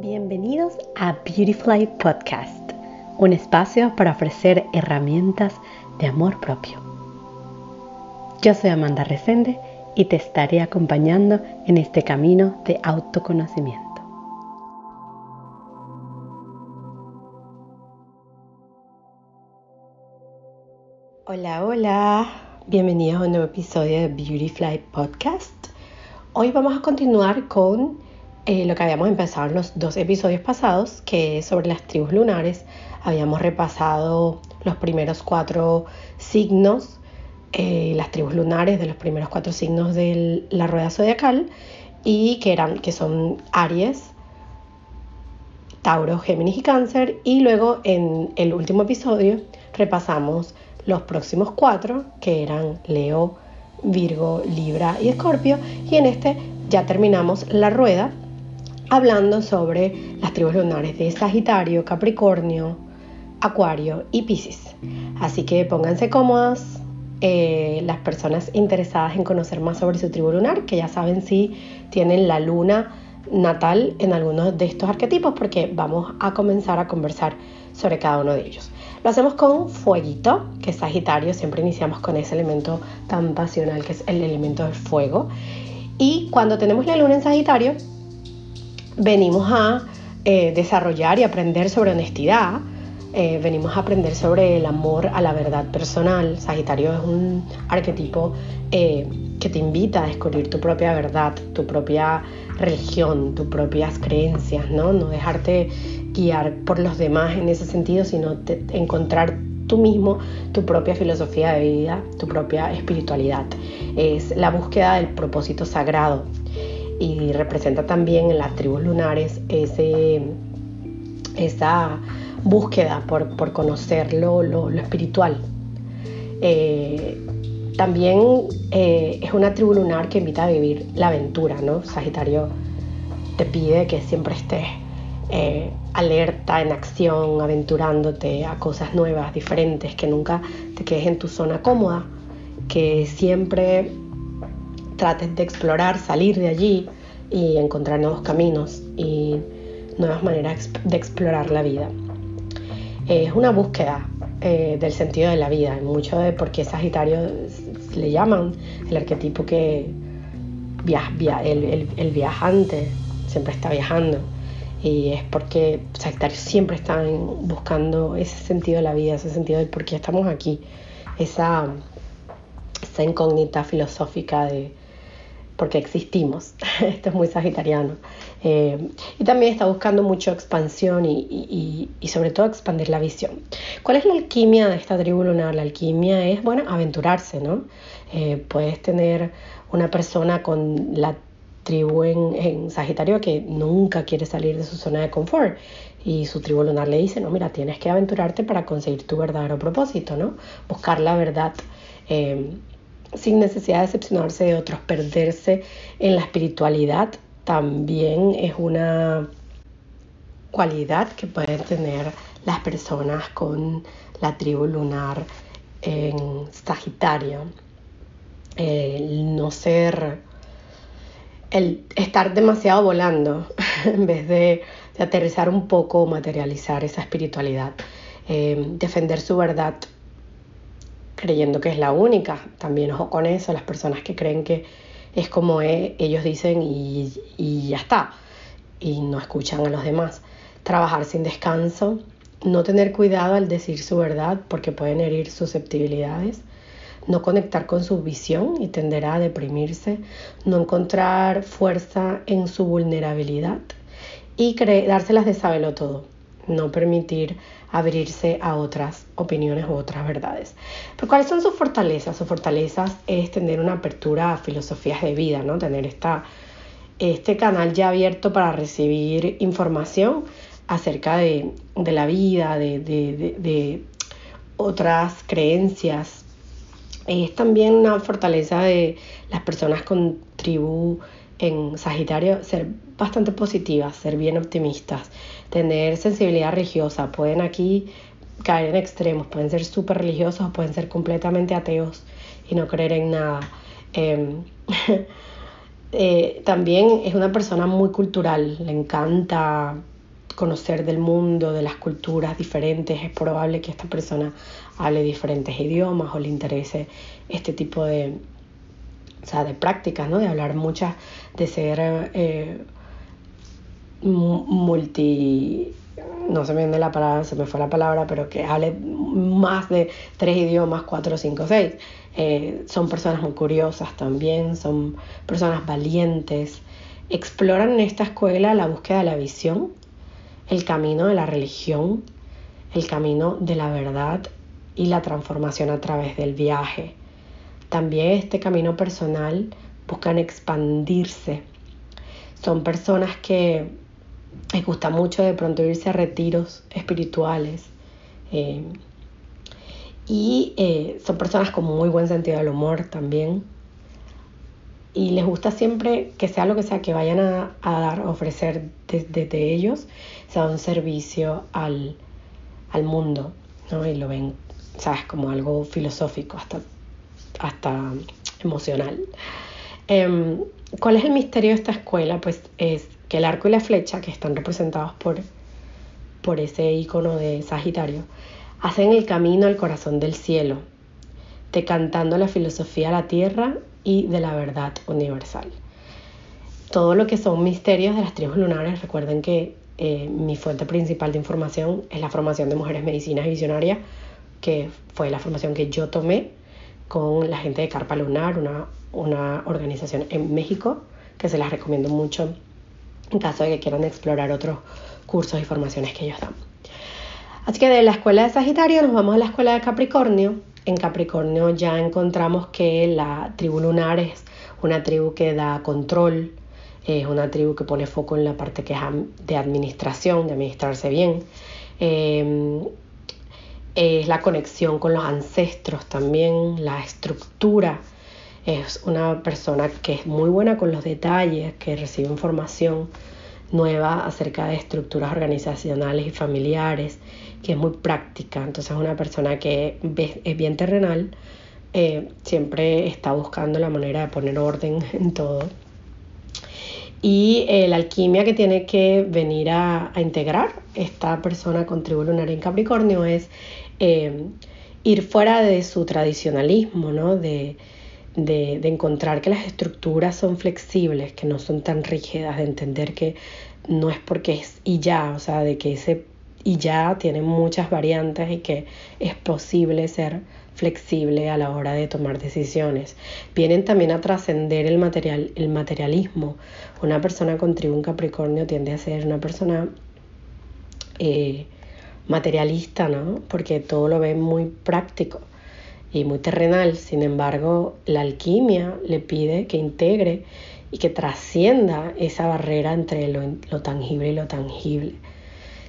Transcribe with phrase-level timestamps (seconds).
[0.00, 2.72] Bienvenidos a Beautifly Podcast,
[3.16, 5.54] un espacio para ofrecer herramientas
[6.00, 6.80] de amor propio.
[8.42, 9.56] Yo soy Amanda Resende
[9.94, 14.02] y te estaré acompañando en este camino de autoconocimiento.
[21.26, 22.26] Hola, hola,
[22.66, 25.68] bienvenidos a un nuevo episodio de Beautyfly Podcast.
[26.32, 28.03] Hoy vamos a continuar con
[28.46, 32.12] eh, lo que habíamos empezado en los dos episodios pasados, que es sobre las tribus
[32.12, 32.64] lunares.
[33.02, 35.86] Habíamos repasado los primeros cuatro
[36.18, 37.00] signos,
[37.52, 41.48] eh, las tribus lunares de los primeros cuatro signos de la rueda zodiacal,
[42.04, 44.10] y que, eran, que son Aries,
[45.80, 47.20] Tauro, Géminis y Cáncer.
[47.24, 49.40] Y luego en el último episodio
[49.72, 53.36] repasamos los próximos cuatro, que eran Leo,
[53.82, 55.58] Virgo, Libra y Escorpio.
[55.90, 56.36] Y en este
[56.68, 58.12] ya terminamos la rueda
[58.90, 62.76] hablando sobre las tribus lunares de Sagitario, Capricornio,
[63.40, 64.74] Acuario y Piscis.
[65.20, 66.80] Así que pónganse cómodas.
[67.20, 71.56] Eh, las personas interesadas en conocer más sobre su tribu lunar, que ya saben si
[71.90, 72.92] tienen la luna
[73.30, 77.34] natal en alguno de estos arquetipos, porque vamos a comenzar a conversar
[77.72, 78.70] sobre cada uno de ellos.
[79.02, 83.92] Lo hacemos con fueguito, que es Sagitario, siempre iniciamos con ese elemento tan pasional que
[83.92, 85.28] es el elemento del fuego.
[85.98, 87.74] Y cuando tenemos la luna en Sagitario,
[88.96, 89.82] venimos a
[90.24, 92.60] eh, desarrollar y aprender sobre honestidad,
[93.12, 96.40] eh, venimos a aprender sobre el amor a la verdad personal.
[96.40, 98.32] Sagitario es un arquetipo
[98.70, 99.06] eh,
[99.38, 102.22] que te invita a descubrir tu propia verdad, tu propia
[102.58, 104.92] religión, tus propias creencias, ¿no?
[104.92, 105.68] No dejarte
[106.12, 108.36] guiar por los demás en ese sentido, sino
[108.72, 110.18] encontrar tú mismo
[110.52, 113.44] tu propia filosofía de vida, tu propia espiritualidad.
[113.96, 116.24] Es la búsqueda del propósito sagrado
[116.98, 120.22] y representa también en las tribus lunares ese,
[121.36, 121.98] esa
[122.42, 125.38] búsqueda por, por conocer lo, espiritual.
[126.40, 127.20] Eh,
[127.76, 128.20] también
[128.70, 131.82] eh, es una tribu lunar que invita a vivir la aventura, ¿no?
[131.82, 132.48] Sagitario
[133.36, 134.66] te pide que siempre estés
[135.30, 140.42] eh, alerta, en acción, aventurándote a cosas nuevas, diferentes, que nunca
[140.76, 142.04] te quedes en tu zona cómoda,
[142.68, 143.90] que siempre
[144.96, 146.88] trates de explorar, salir de allí
[147.30, 149.36] y encontrar nuevos caminos y
[149.98, 151.88] nuevas maneras de explorar la vida.
[153.08, 154.06] Es una búsqueda
[154.40, 157.18] eh, del sentido de la vida, mucho de por qué Sagitario
[157.94, 158.52] le llaman
[158.88, 159.90] el arquetipo que
[160.84, 162.88] viaja, el, viajante
[163.26, 164.18] siempre está viajando.
[164.82, 169.66] Y es porque Sagitario siempre está buscando ese sentido de la vida, ese sentido de
[169.66, 170.60] por qué estamos aquí,
[171.18, 171.68] esa,
[172.82, 174.72] esa incógnita filosófica de
[175.56, 176.54] porque existimos.
[176.80, 177.96] Esto es muy sagitariano.
[178.42, 183.42] Eh, y también está buscando mucho expansión y, sobre todo expandir la visión.
[183.82, 185.54] ¿Cuál es la alquimia de esta tribu lunar?
[185.54, 187.64] La alquimia es, bueno, aventurarse, ¿no?
[188.12, 189.32] Eh, puedes tener
[189.72, 191.16] una persona con la
[191.62, 195.56] tribu en, en, Sagitario que nunca quiere salir de su zona de confort
[196.04, 199.58] y su tribu lunar le dice, no, mira, tienes que aventurarte para conseguir tu verdadero
[199.58, 200.34] propósito, ¿no?
[200.68, 201.54] Buscar la verdad.
[202.08, 202.50] Eh,
[203.14, 205.62] sin necesidad de decepcionarse de otros, perderse
[205.98, 207.14] en la espiritualidad
[207.44, 209.28] también es una
[210.50, 212.10] cualidad que pueden tener
[212.46, 213.84] las personas con
[214.20, 215.24] la tribu lunar
[215.82, 217.40] en Sagitario.
[218.56, 220.20] El no ser,
[221.50, 223.46] el estar demasiado volando
[223.84, 224.62] en vez de,
[224.98, 227.72] aterrizar un poco o materializar esa espiritualidad.
[228.28, 229.74] Eh, defender su verdad
[231.14, 232.38] creyendo que es la única.
[232.58, 234.64] También ojo con eso, las personas que creen que
[235.14, 238.12] es como e, ellos dicen y, y ya está,
[238.80, 240.22] y no escuchan a los demás.
[240.62, 242.00] Trabajar sin descanso,
[242.44, 246.40] no tener cuidado al decir su verdad porque pueden herir susceptibilidades,
[247.06, 249.98] no conectar con su visión y tenderá a deprimirse,
[250.44, 253.58] no encontrar fuerza en su vulnerabilidad
[254.36, 254.54] y
[254.86, 256.14] dárselas de saberlo todo
[256.46, 257.36] no permitir
[257.74, 260.54] abrirse a otras opiniones u otras verdades.
[260.94, 262.16] Pero ¿cuáles son sus fortalezas?
[262.16, 265.58] Sus fortalezas es tener una apertura a filosofías de vida, ¿no?
[265.58, 266.22] Tener esta,
[267.00, 270.22] este canal ya abierto para recibir información
[270.68, 273.82] acerca de, la vida, de, de,
[274.56, 276.24] otras creencias.
[277.08, 278.98] Es también una fortaleza de
[279.30, 281.00] las personas con tribu
[281.46, 282.66] en Sagitario ser
[282.98, 285.10] bastante positivas, ser bien optimistas,
[285.50, 287.12] tener sensibilidad religiosa.
[287.12, 287.86] Pueden aquí
[288.42, 292.02] caer en extremos, pueden ser súper religiosos, pueden ser completamente ateos
[292.48, 293.40] y no creer en nada.
[293.92, 294.44] Em,
[295.96, 299.76] Eh, también es una persona muy cultural, le encanta
[300.34, 303.00] conocer del mundo, de las culturas diferentes.
[303.00, 304.32] Es probable que esta persona
[304.78, 306.88] hable diferentes idiomas o le interese
[307.28, 308.14] este tipo de,
[309.24, 310.18] o sea, de prácticas, ¿no?
[310.18, 310.94] De hablar muchas,
[311.36, 312.62] de ser eh,
[314.02, 315.74] multi
[316.28, 319.68] no se me viene la palabra, se me fue la palabra, pero que hable más
[319.68, 321.74] de tres idiomas, cuatro, cinco, seis.
[322.16, 324.96] Eh, son personas muy curiosas también, son
[325.26, 326.60] personas valientes.
[327.10, 329.72] Exploran en esta escuela la búsqueda de la visión,
[330.48, 332.02] el camino de la religión,
[332.74, 334.20] el camino de la verdad
[334.74, 336.94] y la transformación a través del viaje.
[337.74, 339.52] También este camino personal
[339.88, 341.42] buscan expandirse.
[342.40, 343.68] Son personas que
[344.52, 347.64] les gusta mucho de pronto irse a retiros espirituales.
[348.30, 348.62] Eh,
[350.06, 353.42] y eh, son personas con muy buen sentido del humor también.
[354.92, 359.52] Y les gusta siempre que sea lo que sea que vayan a, dar, ofrecer desde
[359.52, 359.88] ellos,
[360.28, 361.96] sea un servicio al,
[362.84, 363.32] mundo.
[363.72, 363.84] ¿no?
[363.84, 364.34] Y lo ven,
[364.78, 365.02] ¿sabes?
[365.06, 366.60] Como algo filosófico, hasta,
[367.40, 367.92] hasta
[368.42, 368.98] emocional.
[369.88, 370.38] Em,
[370.80, 372.20] ¿Cuál es el misterio de esta escuela?
[372.20, 375.16] Pues es que el arco y la flecha, que están representados por,
[376.22, 378.02] por ese icono de Sagitario,
[378.60, 380.58] hacen el camino al corazón del cielo,
[381.52, 385.48] decantando la filosofía a la tierra y de la verdad universal.
[386.70, 391.12] Todo lo que son misterios de las tribus lunares, recuerden que eh, mi fuente principal
[391.12, 393.78] de información es la formación de mujeres medicinas visionarias,
[394.40, 396.30] que fue la formación que yo tomé
[396.88, 400.82] con la gente de Carpa Lunar, una, una organización en México,
[401.18, 402.34] que se las recomiendo mucho
[403.10, 404.58] en caso de que quieran explorar otros
[405.06, 406.34] cursos y formaciones que ellos dan.
[407.46, 410.36] Así que de la escuela de Sagitario nos vamos a la escuela de Capricornio.
[410.64, 414.24] En Capricornio ya encontramos que la tribu lunar es
[414.62, 416.32] una tribu que da control,
[416.86, 418.80] es una tribu que pone foco en la parte que es
[419.26, 421.22] de administración, de administrarse bien.
[421.80, 422.60] Em,
[423.74, 427.80] es la conexión con los ancestros también, la estructura
[428.46, 432.88] es una persona que es muy buena con los detalles, que recibe información
[433.52, 436.98] nueva acerca de estructuras organizacionales y familiares,
[437.42, 438.42] que es muy práctica.
[438.42, 439.78] Entonces es una persona que
[440.24, 441.10] es bien terrenal,
[441.72, 445.48] eh, siempre está buscando la manera de poner orden en todo.
[447.02, 452.30] Y eh, la alquimia que tiene que venir a, integrar esta persona con tribu lunar
[452.30, 453.28] en Capricornio es
[453.80, 454.26] eh,
[454.82, 457.16] ir fuera de su tradicionalismo, ¿no?
[457.16, 457.56] De,
[458.16, 463.16] de, encontrar que las estructuras son flexibles, que no son tan rígidas, de entender que
[463.68, 466.04] no es porque es y ya, o sea, de que ese
[466.44, 468.66] y ya tiene muchas variantes y que
[469.00, 470.20] es posible ser
[470.54, 472.96] flexible a la hora de tomar decisiones.
[473.34, 476.36] Vienen también a trascender el, material, el materialismo.
[476.82, 479.68] Una persona con tribu Capricornio tiende a ser una persona
[480.98, 481.46] eh,
[482.08, 483.20] materialista, ¿no?
[483.28, 485.20] Porque todo lo ve muy práctico
[485.92, 486.76] y muy terrenal.
[486.76, 490.24] Sin embargo, la alquimia le pide que integre
[490.70, 494.94] y que trascienda esa barrera entre lo, tangible y lo tangible.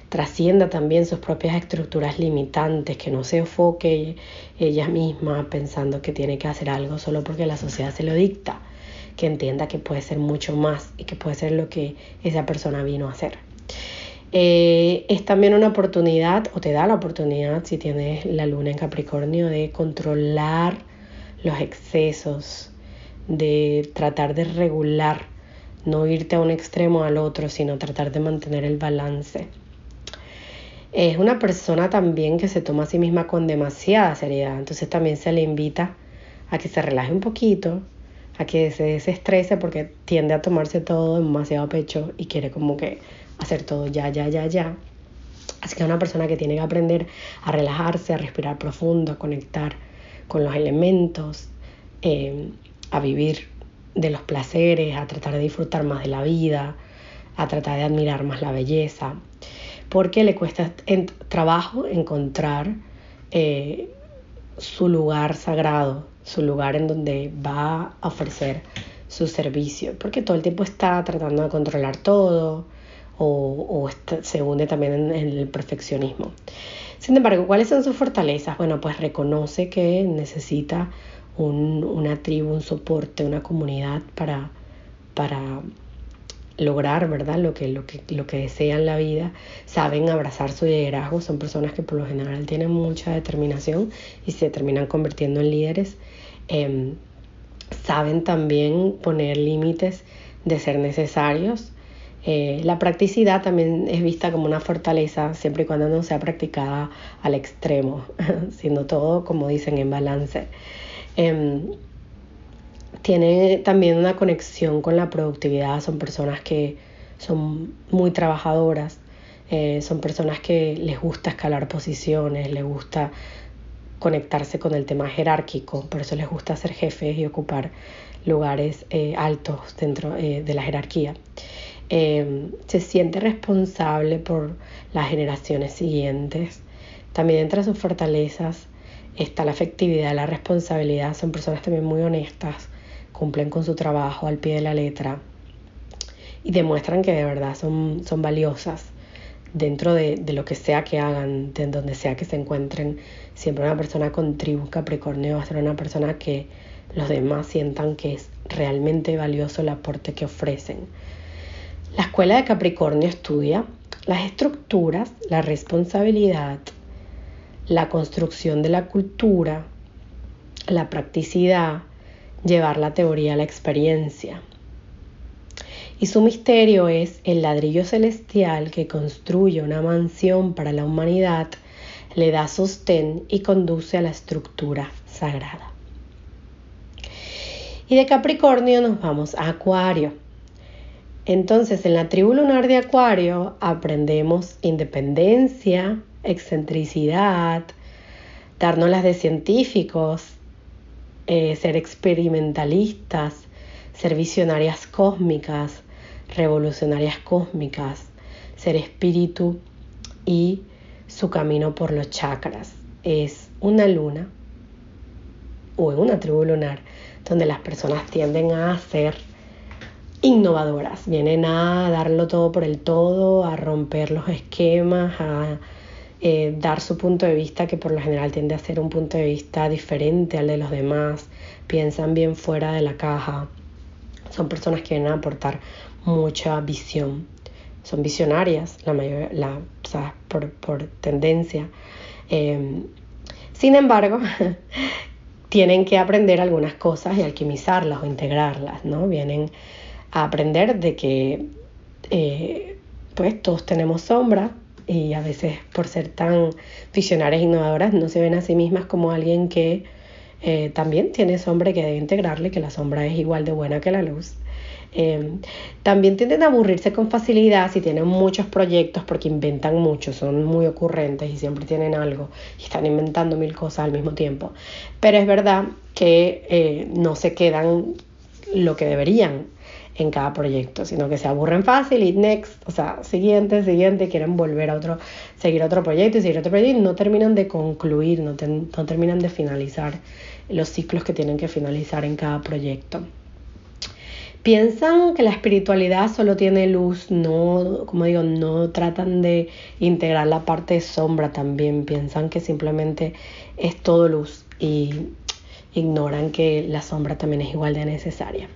[0.08, 4.16] Trascienda también sus propias estructuras limitantes, que no se enfoque
[4.58, 8.60] ella misma pensando que tiene que hacer algo solo porque la sociedad se lo dicta,
[9.16, 12.82] que entienda que puede ser mucho más y que puede ser lo que esa persona
[12.82, 13.38] vino a hacer.
[14.32, 18.76] Eh, es también una oportunidad, o te da la oportunidad, si tienes la luna en
[18.76, 20.78] Capricornio, de controlar
[21.44, 22.70] los excesos,
[23.28, 25.22] de tratar de regular,
[25.84, 29.46] no irte a un extremo al otro, sino tratar de mantener el balance.
[30.92, 35.16] Es una persona también que se toma a sí misma con demasiada seriedad, entonces también
[35.16, 35.94] se le invita
[36.50, 37.82] a que se relaje un poquito,
[38.38, 42.98] a que se desestrese porque tiende a tomarse todo demasiado pecho y quiere como que
[43.38, 44.76] hacer todo ya, ya, ya, ya.
[45.60, 47.06] Así que es una persona que tiene que aprender
[47.42, 49.76] a relajarse, a respirar profundo, a conectar
[50.28, 51.48] con los elementos,
[52.02, 52.50] eh,
[52.90, 53.48] a vivir
[53.94, 56.76] de los placeres, a tratar de disfrutar más de la vida,
[57.36, 59.14] a tratar de admirar más la belleza,
[59.88, 62.74] porque le cuesta en trabajo encontrar
[63.30, 63.90] eh,
[64.58, 68.62] su lugar sagrado, su lugar en donde va a ofrecer
[69.08, 72.66] su servicio, porque todo el tiempo está tratando de controlar todo,
[73.18, 73.88] o,
[74.22, 76.32] se hunde también en, el perfeccionismo.
[76.98, 78.58] Sin embargo, ¿cuáles son sus fortalezas?
[78.58, 80.90] Bueno, pues reconoce que necesita
[81.38, 84.50] una tribu, un soporte, una comunidad para,
[85.14, 85.60] para
[86.58, 87.38] lograr ¿verdad?
[87.38, 89.32] Lo, que, lo, que, lo que desean la vida,
[89.66, 93.90] saben abrazar su liderazgo, son personas que por lo general tienen mucha determinación
[94.26, 95.96] y se terminan convirtiendo en líderes.
[96.48, 96.94] Em,
[97.84, 100.02] saben también poner límites
[100.44, 101.72] de ser necesarios.
[102.26, 106.90] Eh, la practicidad también es vista como una fortaleza siempre y cuando no sea practicada
[107.22, 108.04] al extremo,
[108.50, 110.48] siendo todo, como dicen, en balance.
[111.16, 111.62] Em,
[113.02, 116.76] tiene también una conexión con la productividad, son personas que
[117.18, 118.98] son muy trabajadoras,
[119.50, 123.12] eh, son personas que les gusta escalar posiciones, les gusta
[124.00, 127.70] conectarse con el tema jerárquico, por eso les gusta ser jefes y ocupar
[128.24, 131.14] lugares eh, altos dentro eh, de la jerarquía.
[131.88, 134.56] Se siente responsable por
[134.92, 136.60] las generaciones siguientes.
[137.12, 138.66] También entre sus fortalezas
[139.16, 141.14] está la afectividad, la responsabilidad.
[141.14, 142.68] Son personas también muy honestas,
[143.12, 145.20] cumplen con su trabajo al pie de la letra
[146.44, 148.84] y demuestran que de verdad son, son valiosas
[149.54, 152.98] dentro de, de, lo que sea que hagan, de donde sea que se encuentren.
[153.34, 156.46] Siempre una persona con tribu Capricornio va a ser una persona que
[156.94, 160.86] los demás sientan que es realmente valioso el aporte que ofrecen.
[161.94, 163.64] La escuela de Capricornio estudia
[164.06, 166.58] las estructuras, la responsabilidad,
[167.68, 169.66] la construcción de la cultura,
[170.68, 171.82] la practicidad,
[172.44, 174.42] llevar la teoría a la experiencia.
[175.98, 181.48] Y su misterio es el ladrillo celestial que construye una mansión para la humanidad,
[182.14, 185.72] le da sostén y conduce a la estructura sagrada.
[187.88, 190.25] Y de Capricornio nos vamos a Acuario.
[191.26, 197.64] Entonces, en la tribu lunar de Acuario aprendemos independencia, excentricidad,
[198.60, 200.22] darnos las de científicos,
[201.26, 203.34] eh, ser experimentalistas,
[203.92, 205.82] ser visionarias cósmicas,
[206.36, 208.04] revolucionarias cósmicas,
[208.54, 209.58] ser espíritu
[210.24, 210.62] y
[211.08, 212.72] su camino por los chakras.
[213.02, 214.28] Es una luna
[215.76, 216.78] o en una tribu lunar
[217.28, 219.16] donde las personas tienden a ser
[220.26, 225.58] innovadoras, vienen a darlo todo por el todo, a romper los esquemas, a
[226.20, 229.16] eh, dar su punto de vista, que por lo general tiende a ser un punto
[229.16, 231.28] de vista diferente al de los demás,
[231.68, 233.48] piensan bien fuera de la caja,
[234.30, 235.60] son personas que vienen a aportar
[236.04, 237.26] mucha visión,
[237.84, 239.60] son visionarias, la mayor, la,
[240.28, 241.68] por, por tendencia.
[242.28, 242.82] Em,
[243.52, 244.18] sin embargo,
[245.50, 249.06] tienen que aprender algunas cosas y alquimizarlas o integrarlas, ¿no?
[249.06, 249.50] Vienen
[250.24, 251.46] aprender de que
[252.10, 252.78] eh,
[253.14, 254.52] pues todos tenemos sombra,
[254.86, 256.50] y a veces por ser tan
[256.94, 259.84] visionarias e innovadoras no se ven a sí mismas como alguien que
[260.42, 263.80] eh, también tiene sombra y que debe integrarle, que la sombra es igual de buena
[263.80, 264.34] que la luz.
[264.92, 265.40] Em,
[265.82, 270.66] también tienden a aburrirse con facilidad si tienen muchos proyectos porque inventan mucho, son muy
[270.66, 274.52] ocurrentes y siempre tienen algo y están inventando mil cosas al mismo tiempo.
[275.00, 277.94] Pero es verdad que eh, no se quedan
[278.54, 279.46] lo que deberían
[279.98, 284.36] en cada proyecto, sino que se aburren fácil y next, o sea, siguiente, siguiente, quieren
[284.36, 284.98] volver a otro,
[285.38, 289.28] seguir otro proyecto y seguir otro proyecto y no terminan de concluir, no, terminan de
[289.28, 289.94] finalizar
[290.48, 293.00] los ciclos que tienen que finalizar en cada proyecto.
[294.42, 299.48] Piensan que la espiritualidad solo tiene luz, no, como digo, no tratan de
[299.80, 303.14] integrar la parte sombra también, piensan que simplemente
[303.56, 305.08] es todo luz y
[305.80, 308.48] ignoran que la sombra también es igual de necesaria.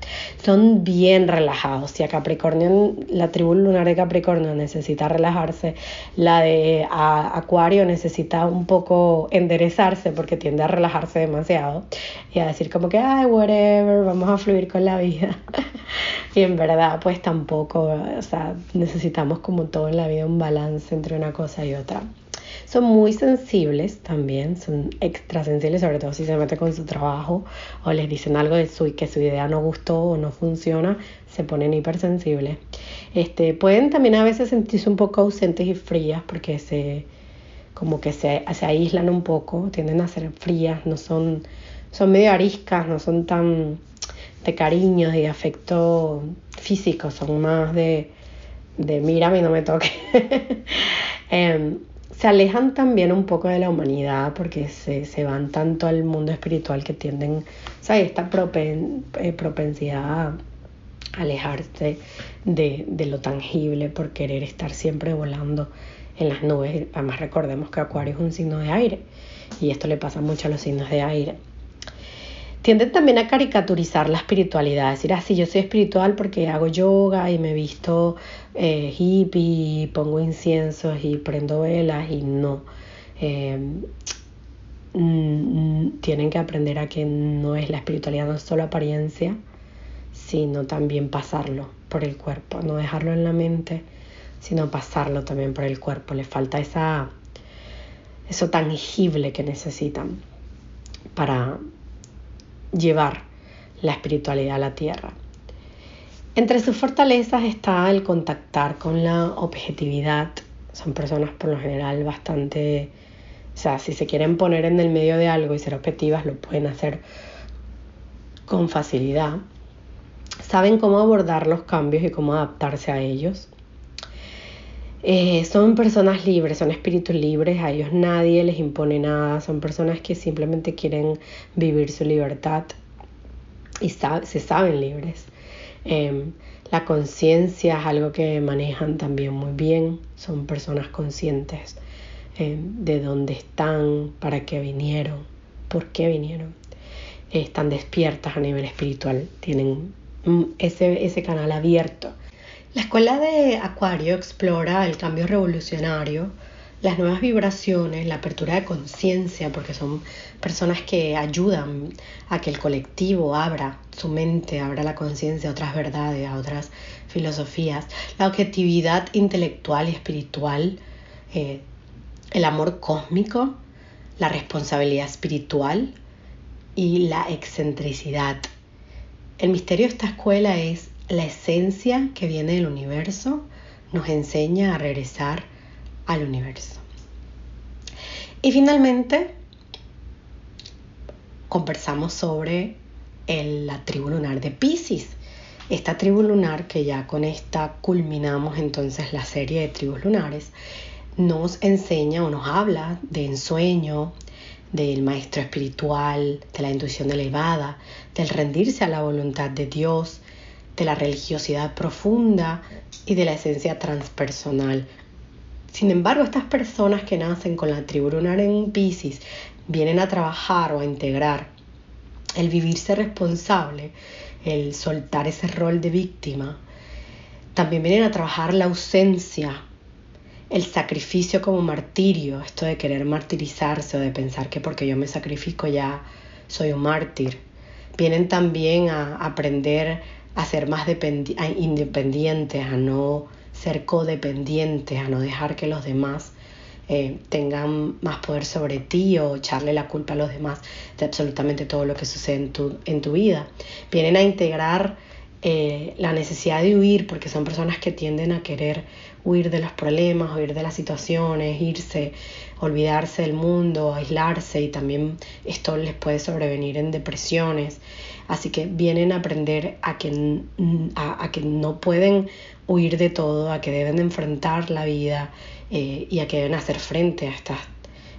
[0.43, 1.91] Son bien relajados.
[1.91, 5.75] Si a Capricornio, la tribu lunar de Capricornio necesita relajarse,
[6.17, 11.85] la de Acuario necesita un poco enderezarse porque tiende a relajarse demasiado
[12.33, 15.37] y a decir como que, ay, whatever, vamos a fluir con la vida.
[16.35, 20.95] y en verdad, pues tampoco, o sea, necesitamos como todo en la vida un balance
[20.95, 22.03] entre una cosa y otra.
[22.71, 27.45] Son muy sensibles también, son extra sensibles, sobre todo si se mete con su trabajo
[27.85, 30.97] o les dicen algo de su que su idea no gustó o no funciona,
[31.29, 32.59] se ponen hipersensibles.
[33.13, 37.07] Este, pueden también a veces sentirse un poco ausentes y frías porque se
[37.75, 41.43] como que se, se aíslan un poco, tienden a ser frías, no son,
[41.91, 43.81] son medio ariscas, no son tan
[44.45, 46.23] de cariño de afecto
[46.57, 48.13] físico, son más de,
[48.79, 49.91] de mírame y no me toque.
[51.33, 51.79] Em,
[52.21, 56.33] se alejan también un poco de la humanidad porque se, se van tanto al mundo
[56.33, 57.47] espiritual que tienden,
[57.81, 60.37] sea, esta propen, eh, propensidad a
[61.17, 61.97] alejarse
[62.45, 65.71] de, de, lo tangible por querer estar siempre volando
[66.19, 66.89] en las nubes.
[66.93, 69.01] Además recordemos que Acuario es un signo de aire
[69.59, 71.37] y esto le pasa mucho a los signos de aire
[72.63, 77.39] tienden también a caricaturizar la espiritualidad, decir, ah, yo soy espiritual porque hago yoga y
[77.39, 78.17] me visto
[78.55, 82.63] eh, hippie, pongo inciensos y prendo velas y no.
[83.19, 83.83] Em,
[84.93, 89.37] mm, tienen que aprender a que no es la espiritualidad solo apariencia,
[90.13, 93.83] sino también pasarlo por el cuerpo, no dejarlo en la mente,
[94.41, 96.15] sino pasarlo también por el cuerpo.
[96.15, 97.11] Les falta esa,
[98.29, 100.19] eso tangible que necesitan
[101.15, 101.59] para
[102.73, 103.23] llevar
[103.83, 105.13] la espiritualidad a la tierra.
[106.35, 110.31] Entre sus fortalezas está el contactar con la objetividad.
[110.73, 112.91] Son personas por lo general bastante,
[113.55, 116.35] o sea, si se quieren poner en el medio de algo y ser objetivas, lo
[116.35, 117.01] pueden hacer
[118.47, 119.39] con facilidad
[120.51, 123.49] saben cómo abordar los cambios y cómo adaptarse a ellos.
[125.03, 130.01] Eh, son personas libres, son espíritus libres, a ellos nadie les impone nada, son personas
[130.01, 131.19] que simplemente quieren
[131.57, 132.65] vivir su libertad
[133.81, 135.25] y se saben libres.
[135.85, 136.33] Em,
[136.71, 141.77] la conciencia es algo que manejan también muy bien, son personas conscientes
[142.39, 145.21] em, de dónde están, para qué vinieron,
[145.69, 146.55] por qué vinieron.
[147.33, 152.13] están despiertas a nivel espiritual, tienen Mm, ese, ese canal abierto.
[152.73, 156.31] La escuela de Acuario explora el cambio revolucionario,
[156.83, 160.05] las nuevas vibraciones, la apertura de conciencia, porque son
[160.41, 161.93] personas que ayudan
[162.29, 166.71] a que el colectivo abra su mente, abra la conciencia a otras verdades, a otras
[167.09, 167.87] filosofías,
[168.21, 170.79] la objetividad intelectual y espiritual,
[171.35, 171.63] eh,
[172.31, 173.57] el amor cósmico,
[174.21, 175.93] la responsabilidad espiritual
[176.77, 178.37] y la excentricidad.
[179.39, 183.43] El misterio de esta escuela es la esencia que viene del universo,
[183.93, 185.43] nos enseña a regresar
[186.07, 186.77] al universo.
[188.43, 189.35] Y finalmente,
[191.49, 192.77] conversamos sobre
[193.27, 195.09] la tribu lunar de Pisces.
[195.69, 200.51] Esta tribu lunar, que ya con esta culminamos entonces la serie de tribus lunares,
[201.17, 204.13] nos enseña o nos habla de ensueño,
[204.73, 207.79] del maestro espiritual, de la intuición elevada,
[208.15, 210.21] del rendirse a la voluntad de Dios,
[210.81, 212.63] de la religiosidad profunda
[213.05, 214.89] y de la esencia transpersonal.
[215.71, 219.21] Sin embargo, estas personas que nacen con la tribu lunar en Pisces
[219.69, 221.49] vienen a trabajar o a integrar
[222.35, 223.91] el vivirse responsable,
[224.47, 226.57] el soltar ese rol de víctima.
[227.53, 229.63] También vienen a trabajar la ausencia
[230.49, 235.07] el sacrificio como martirio, esto de querer martirizarse o de pensar que porque yo me
[235.07, 236.03] sacrifico ya
[236.49, 237.39] soy un mártir.
[237.97, 240.01] Vienen también a aprender
[240.41, 240.87] a ser más
[241.57, 246.33] independientes, a no ser codependientes, a no dejar que los demás
[246.89, 250.61] eh, tengan más poder sobre ti o echarle la culpa a los demás
[250.99, 253.49] de absolutamente todo lo que sucede en tu, en tu vida.
[253.93, 254.97] Vienen a integrar
[255.43, 258.85] eh, la necesidad de huir, porque son personas que tienden a querer
[259.25, 262.13] huir de los problemas, huir de las situaciones, irse,
[262.59, 267.81] olvidarse del mundo, aislarse y también esto les puede sobrevenir en depresiones.
[268.29, 270.43] Así que vienen a aprender a que,
[270.95, 272.29] a, que no pueden
[272.67, 275.31] huir de todo, a que deben enfrentar la vida
[275.71, 277.59] eh, y a que deben hacer frente a estas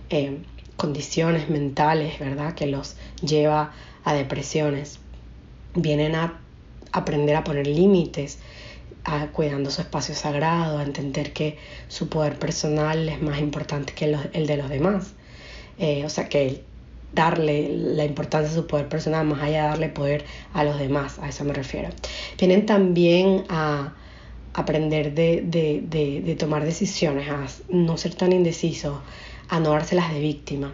[0.10, 0.40] eh,
[0.76, 2.56] condiciones mentales, ¿verdad?
[2.56, 5.00] Que los lleva a depresiones.
[5.76, 6.41] Vienen a
[6.92, 8.40] aprender a poner límites,
[9.04, 14.18] a, cuidando su espacio sagrado, a entender que su poder personal es más importante que
[14.34, 15.14] el de los demás.
[15.80, 16.64] Eh, o sea, que
[17.14, 21.20] darle la importancia a su poder personal más allá de darle poder a los demás,
[21.20, 21.90] a eso me refiero.
[22.38, 23.94] Vienen también a
[24.54, 29.00] aprender de, de, de, de tomar decisiones, a no ser tan indecisos,
[29.50, 30.74] a no dárselas de víctima.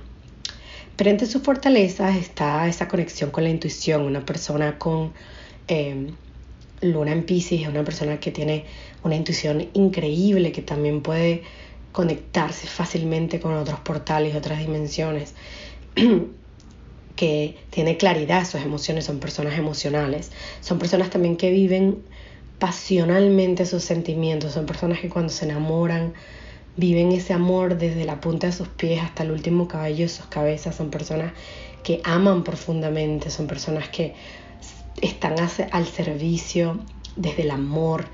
[0.96, 5.14] Pero entre sus fortalezas está esa conexión con la intuición, una persona con
[5.68, 6.12] eh,
[6.82, 8.66] Luna en Pisces es una persona que tiene
[9.04, 11.44] una intuición increíble, que también puede
[11.92, 15.34] conectarse fácilmente con otros portales, otras dimensiones,
[17.16, 22.04] que tiene claridad sus emociones, son personas emocionales, son personas también que viven
[22.60, 26.14] pasionalmente sus sentimientos, son personas que cuando se enamoran
[26.76, 30.28] viven ese amor desde la punta de sus pies hasta el último cabello de sus
[30.28, 31.34] cabezas, son personas
[31.84, 34.14] que aman profundamente, son personas que
[35.02, 35.36] están
[35.72, 36.80] al servicio
[37.16, 38.06] desde el amor,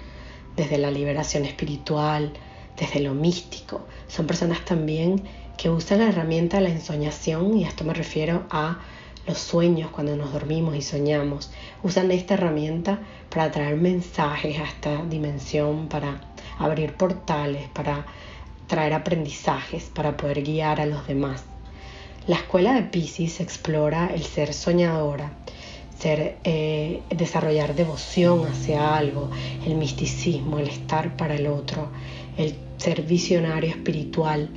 [0.56, 2.34] desde la liberación espiritual,
[2.78, 3.82] desde lo místico.
[4.08, 5.24] Son personas también
[5.58, 8.80] que usan la herramienta de la ensoñación, y a esto me refiero a
[9.28, 11.52] los sueños cuando nos dormimos y soñamos.
[11.84, 16.22] Usan esta herramienta para traer mensajes a esta dimensión, para
[16.58, 18.06] abrir portales, para
[18.67, 21.43] traer aprendizajes, para poder guiar a los demás.
[22.28, 25.34] La escuela de Pisces explora el ser soñadora,
[26.06, 29.30] eh, desarrollar devoción hacia algo,
[29.66, 31.89] el misticismo, el estar para el otro,
[32.38, 34.50] el ser visionario espiritual,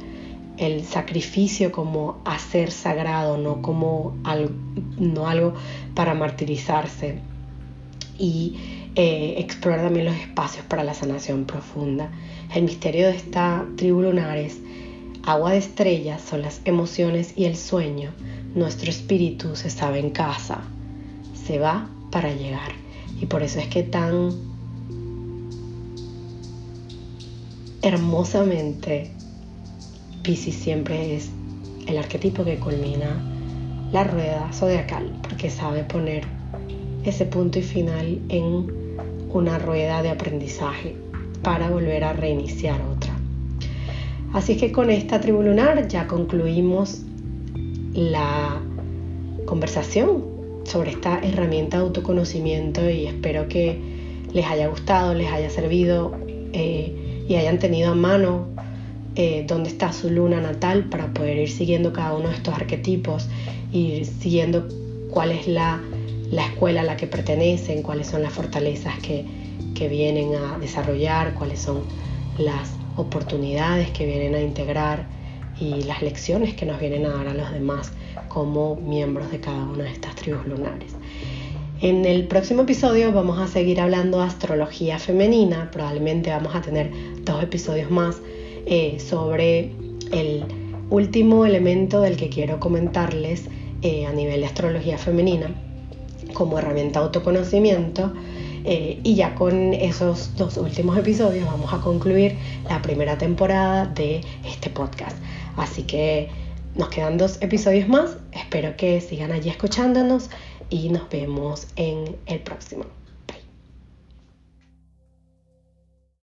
[0.56, 4.52] el sacrificio como hacer sagrado, no como algo,
[4.98, 5.54] no
[5.94, 7.18] para martirizarse.
[8.18, 8.56] Y
[8.94, 12.10] eh, explorar también los espacios para la sanación profunda.
[12.54, 14.58] El misterio de esta tribu lunar es
[15.26, 18.10] agua de estrellas, son las emociones y el sueño.
[18.54, 20.62] Nuestro espíritu se sabe en casa,
[21.46, 22.72] se va para llegar.
[23.20, 24.30] Y por eso es que tan
[27.82, 29.10] hermosamente
[30.22, 31.30] Pisces siempre es
[31.86, 33.22] el arquetipo que culmina
[33.92, 36.24] la rueda zodiacal, porque sabe poner
[37.04, 38.66] ese punto y final en
[39.32, 40.96] una rueda de aprendizaje
[41.42, 43.16] para volver a reiniciar otra.
[44.32, 47.02] Así que con esta tribu lunar ya concluimos
[47.94, 48.60] la
[49.46, 50.35] conversación
[50.76, 53.80] sobre esta herramienta de autoconocimiento y espero que
[54.34, 56.14] les haya gustado, les haya servido
[56.52, 58.46] eh, y hayan tenido a mano
[59.14, 63.26] eh, dónde está su luna natal para poder ir siguiendo cada uno de estos arquetipos,
[63.72, 64.68] ir siguiendo
[65.08, 65.80] cuál es la,
[66.30, 69.24] escuela a la que pertenecen, cuáles son las fortalezas que,
[69.74, 71.84] que vienen a desarrollar, cuáles son
[72.36, 75.06] las oportunidades que vienen a integrar
[75.60, 77.92] y las lecciones que nos vienen a dar a los demás
[78.28, 80.92] como miembros de cada una de estas tribus lunares.
[81.80, 86.90] En el próximo episodio vamos a seguir hablando de astrología femenina, probablemente vamos a tener
[87.22, 88.16] dos episodios más
[88.64, 89.72] eh, sobre
[90.10, 90.44] el
[90.88, 93.44] último elemento del que quiero comentarles
[93.82, 95.54] eh, a nivel de astrología femenina
[96.32, 98.12] como herramienta de autoconocimiento.
[98.68, 102.36] Eh, y ya con esos dos últimos episodios vamos a concluir
[102.68, 105.16] la primera temporada de este podcast.
[105.56, 106.28] Así que
[106.74, 108.16] nos quedan dos episodios más.
[108.32, 110.30] Espero que sigan allí escuchándonos
[110.70, 112.84] y nos vemos en el próximo.